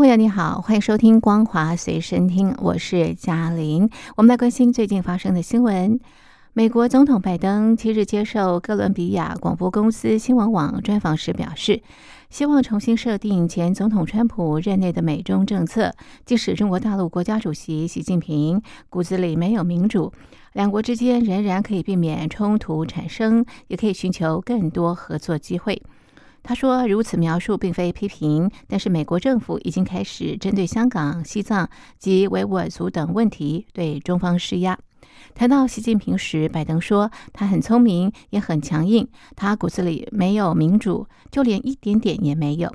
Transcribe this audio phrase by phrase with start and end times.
[0.00, 3.90] 朋友，你好，欢迎收听《光华随身听》，我是嘉玲。
[4.16, 6.00] 我们来关心最近发生的新闻。
[6.54, 11.82] 美国总统拜登七日接受哥伦比亚广播公司新闻网专访时表示，
[12.30, 15.92] 希望重新设定前总统川普任内的美中政策，
[16.24, 20.10] 即使中国大陆国家主席习近平骨子里没有民主，
[20.54, 25.82] 两国之间仍然可以避免冲突产生，也可以寻求更多合作机会。
[26.42, 31.68] 他说：“如此描述并非批评，但是美国政府已经开始针对香港、西藏
[31.98, 34.78] 及维吾尔族等问题对中方施压。”
[35.34, 42.72] 谈到习近平时，拜登说他很聪明，也很强硬，他骨子里没有民主，就连一点点也没有。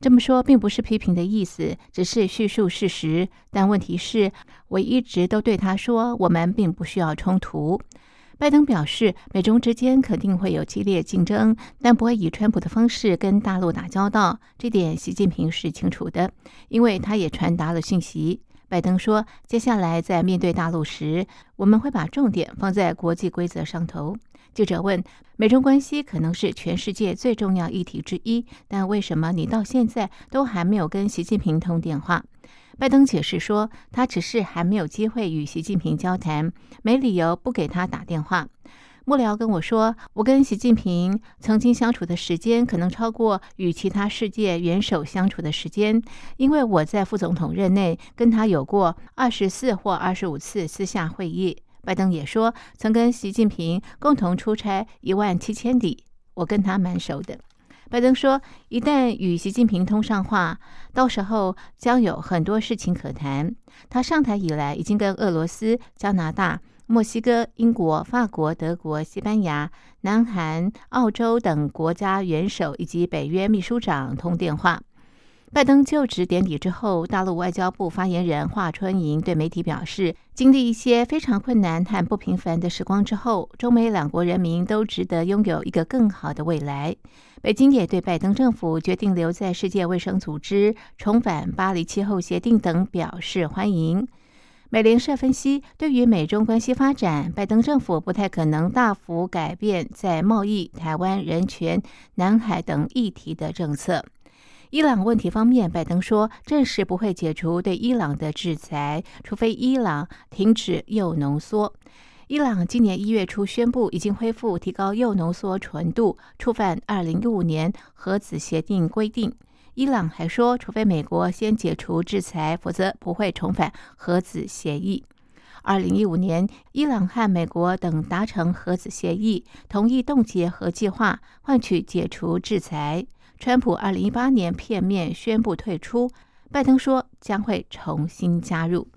[0.00, 3.26] 这么说并不是批评的意思，只是叙述事实。
[3.50, 4.30] 但问题是，
[4.68, 7.80] 我一直都对他说，我们并不需要冲突。
[8.36, 14.38] 拜登表示，美中之间肯定会有激烈竞争，但不会以川普的方式跟大陆打交道。
[14.58, 16.30] 这点习近平是清楚的，
[16.68, 18.40] 因为他也传达了讯息。
[18.68, 21.26] 拜登说：“接下来在面对大陆时，
[21.56, 24.16] 我们会把重点放在国际规则上头。”
[24.52, 25.02] 记者问
[25.36, 32.24] ：“美中关系可能是全世界最重要议题之一，但为什么你到现在都还没有跟习近平通电话？”
[32.78, 38.48] 拜登解释说：“他只是还没有机会与习近平交谈，没理由不给他打电话。”
[39.06, 46.02] 幕僚跟我说，我跟习近平曾经相处的时间可能超过与其他世界元首相处的时间，
[46.38, 51.56] 因为我在副总统任内跟他有过二十四或二十五次私下会议。
[51.82, 56.02] 拜登也说，曾跟习近平共同出差一万七千里，
[56.32, 57.38] 我跟他蛮熟的。
[57.94, 60.58] 拜登说，一旦与习近平通上话，
[60.92, 63.54] 到时候将有很多事情可谈。
[63.88, 66.60] 他上台以来，已经跟俄罗斯、加拿大。
[66.86, 74.82] 墨西哥、英国、法国、德国、西班牙、南韩、澳洲等国家元首以及北约秘书长通电话。
[75.52, 86.96] 拜登就职典礼之后，大陆外交部发言人华春莹对媒体表示，经历一些非常困难和不平凡的时光之后，中美两国人民都值得拥有一个更好的未来。
[87.44, 94.08] 北京也对拜登政府决定留在世界卫生组织、重返巴黎气候协定等表示欢迎。
[94.70, 101.82] 美联社分析，对于美中关系发展，拜登政府不太可能大幅改变在贸易、台湾、人权、
[102.14, 104.02] 南海等议题的政策。
[104.70, 111.74] 伊朗问题方面，拜登说，暂时不会解除对伊朗的制裁，除非伊朗停止铀浓缩。
[112.26, 119.30] 伊朗今年一月初宣布，已经恢复提高铀浓缩纯度，触犯二零一五年核子协定规定。
[119.74, 125.04] 伊朗还说，除非美国先解除制裁，否则不会重返核子协议。
[125.62, 133.04] 二零一五年，伊朗和美国等达成核子协议，同意冻结核计划，换取解除制裁。
[133.38, 136.10] 川普二零一八年片面宣布退出，
[136.50, 138.88] 拜登说将会重新加入。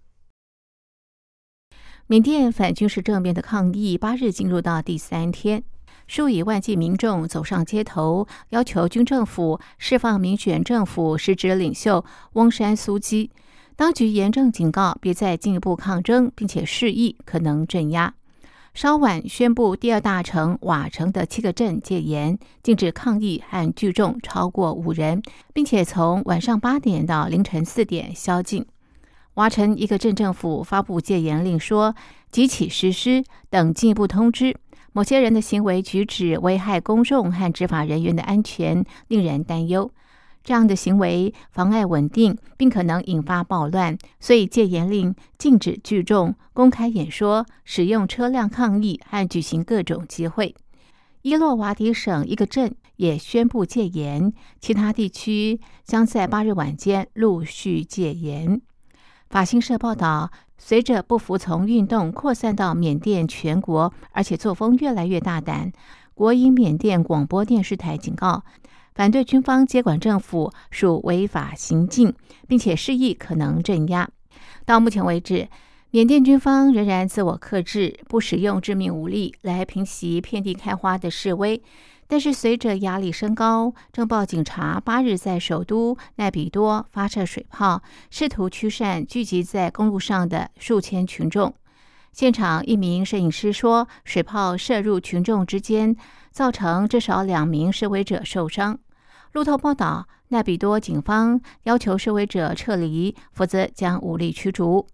[2.09, 5.61] 缅甸反军事政变的抗议八日进入到第三天。
[6.07, 13.29] 数以万计民众走上街头，要求军政府释放民选政府实职领袖翁山苏基。
[13.75, 18.13] 当局严正警告，别再进一步抗争，并且示意可能镇压。
[18.73, 25.21] 稍晚宣布，第二大城瓦城的七个镇戒严，禁止抗议和聚众超过五人，
[25.53, 28.65] 并且从晚上八点到凌晨四点宵禁。
[29.37, 31.93] 瓦城一个镇政府发布戒严令，说
[32.31, 34.57] 即起实施等进一步通知。
[34.93, 39.91] 某些人的行为举止危害公众和执法人员的安全，令人担忧。
[40.43, 50.55] 这样的行为妨碍稳定，并可能引发暴乱，所以戒严令禁止聚众、公开演说、使用车辆抗议和举行各种集会。
[51.21, 58.59] 伊洛瓦底省一个镇也宣布戒严，其他地区将在八日晚间陆续戒严。
[59.29, 60.31] 法新社报道。
[60.59, 65.71] 随着不服从运动扩散到缅甸全国，而且作风越来越大胆，
[66.15, 68.43] 国营缅甸广播电视台警告，
[68.95, 72.11] 反对军方接管政府属违法行径，
[72.47, 74.09] 并且示意可能镇压。
[74.65, 75.47] 到目前为止，
[75.91, 81.61] 缅甸军方仍然自我克制，不使用致命武力来平息遍地开花的示威。
[82.09, 91.53] 但是，随着压力升高，政报警察八日在首都奈比多发射水炮，试图驱散聚集在公路上的数千群众。
[92.13, 95.95] 现场一名摄影师说，水炮射入群众之间，
[96.31, 98.79] 造成至少两名示威者受伤。
[99.33, 104.87] 路透报道，奈比多警方要求示威者撤离，否则将武力驱逐。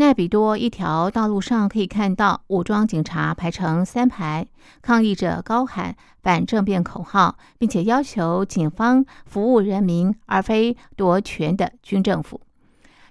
[0.00, 4.46] 奈比多一条道路上可以看到武装警察排成三排，
[4.80, 12.40] 抗议者高喊反政变口号，并且要求警方服务人民，而非夺权的军政府。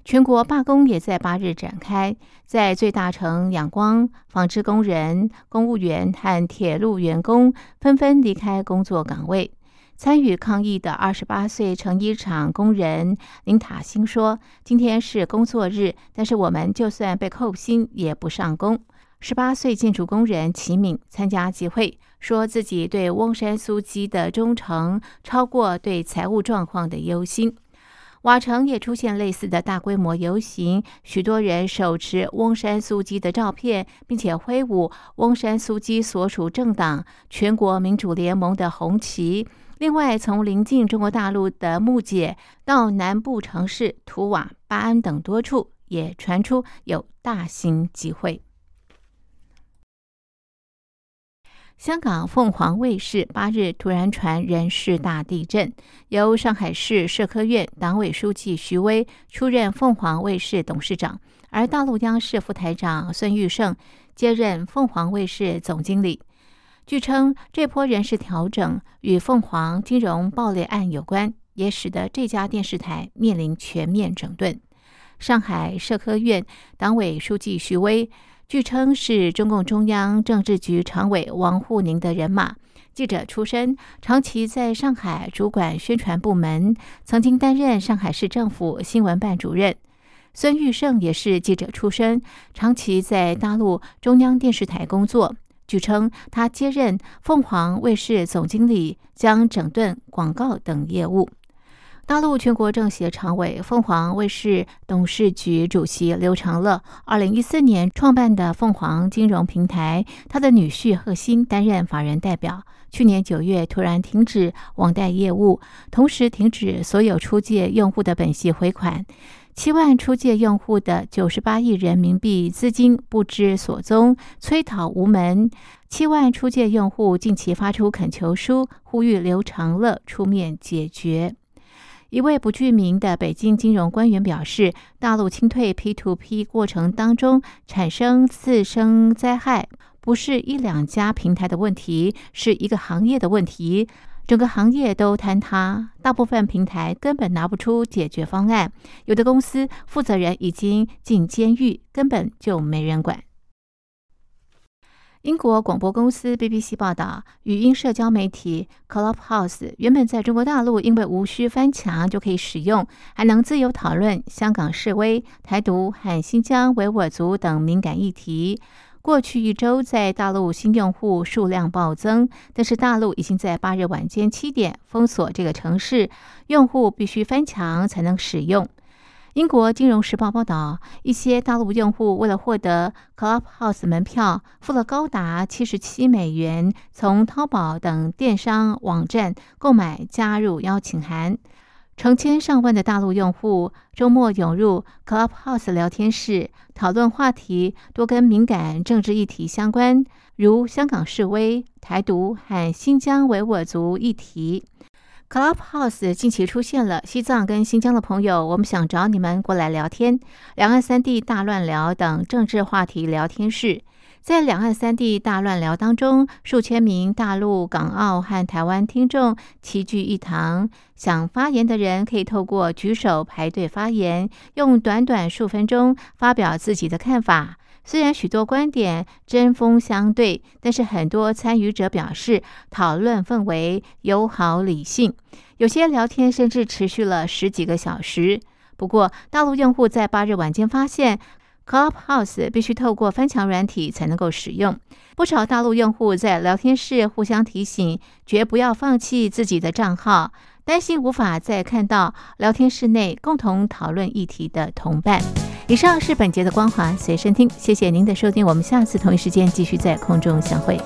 [0.03, 2.15] 全国罢工也在八日展开，
[2.47, 9.51] 在最大城仰光，纺织工人、公务员和铁路员工纷纷离开工作岗位。
[9.99, 18.79] 参与抗议的二十八岁成衣厂工人林塔辛说：“今天是工作日，但是我们就算被扣薪也不上工。”
[19.19, 27.53] 十八岁建筑工人齐敏参加集会，说自己对翁山苏基的忠诚超过对财务状况的忧心。
[28.21, 39.45] 瓦城也出现类似的大规模游行，许多人手持翁山苏基的照片，并且挥舞翁山苏基所属政党全国民主联盟的红旗。
[39.79, 42.35] 另外，从临近中国大陆的木姐
[42.65, 48.43] 到南部城市图瓦、巴安等多处，也传出有大型集会。
[51.77, 55.71] 香港凤凰卫视八日突然传人事大地震，
[56.09, 61.21] 由上海市社科院党委书记徐威出任凤凰卫视董事长，
[61.51, 63.73] 而大陆央视副台长孙玉胜
[64.13, 66.21] 接任凤凰卫视总经理。
[66.89, 74.59] 据称，这波人事调整与凤凰金融暴雷案有关，也使得这家电视台面临全面整顿。
[75.19, 76.43] 上海社科院
[76.77, 78.09] 党委书记徐威，
[78.47, 82.55] 据称是中共中央政治局常委王沪宁的人马，
[82.91, 89.75] 记者出身，长期在上海主管宣传部门，曾经担任上海市政府新闻办主任。
[90.33, 92.19] 孙玉胜也是记者出身，
[92.55, 95.35] 长期在大陆中央电视台工作。
[95.69, 101.29] 据称，他接任凤凰卫视总经理，将整顿广告等业务。
[102.07, 112.63] 大陆全国政协常委、凤凰卫视董事局主席刘长乐，二零一四年创办的凤凰金融平台，他的女婿贺新担任法人代表。
[112.89, 115.61] 去年九月突然停止网贷业务，
[115.91, 119.05] 同时停止所有出借用户的本息回款。
[119.59, 125.51] 七万出借用户的九十八亿人民币资金不知所踪，催讨无门。
[125.89, 131.35] 七万出借用户近期发出恳求书，呼吁刘长乐出面解决。
[132.09, 139.67] 一位不具名的北京金融官员表示，大陆清退 P to P 过程当中产生次生灾害，
[139.99, 143.89] 不是一两家平台的问题，是一个行业的问题。
[144.29, 148.71] 整个行业都坍塌，大部分平台根本拿不出解决方案，
[149.05, 153.23] 有的公司负责人已经进监狱，根本就没人管。
[155.23, 162.85] 英国广播公司 BBC 报道，语音社交媒体 Clubhouse 原本在中国大陆因为无需翻墙就可以使用，
[163.15, 168.61] 还能自由讨论香港示威、台独和新疆维吾尔族等敏感议题。
[169.01, 176.09] 过去一周，在大陆新用户数量暴增，但是大陆已经在八日晚间七点封锁这个城市，
[176.47, 178.67] 用户必须翻墙才能使用。
[179.33, 191.37] 英国金融时报报道，一些大陆用户为了获得 Clubhouse 门票，付了高达七十七美元，从淘宝等电商网站购买加入邀请函。
[191.99, 200.05] 成千上万的大陆用户周末涌入 Clubhouse 聊天室，讨论话题多跟敏感政治议题相关，
[200.37, 204.63] 如香港示威、台独和新疆维吾尔族议题。
[205.29, 210.17] Clubhouse 近期出现了西藏跟新疆的朋友，我们想找你们过来聊天，
[210.55, 213.81] 两岸三地大乱聊等政治话题聊天室。
[214.29, 227.57] 在两岸三地大乱聊当中，数千名大陆、港澳和台湾听众齐聚一堂，想发言的人可以透过举手排队发言，用短短数分钟发表自己的看法。
[227.83, 235.11] 虽然许多观点针锋相对，但是很多参与者表示讨论氛围友好理性，
[235.57, 238.39] 有些聊天甚至持续了十几个小时。
[238.77, 241.17] 不过，大陆用户在八日晚间发现。
[241.69, 244.75] Clubhouse 必须透过翻墙软体才能够使用。
[245.15, 250.31] 不少大陆用户在聊天室互相提醒，绝不要放弃自己的账号，
[250.65, 255.21] 担心无法再看到聊天室内共同讨论议题的同伴。
[255.67, 260.79] 以上是本节的光华随身听，谢谢您的收听，我们下次同一时间继续在空中相会。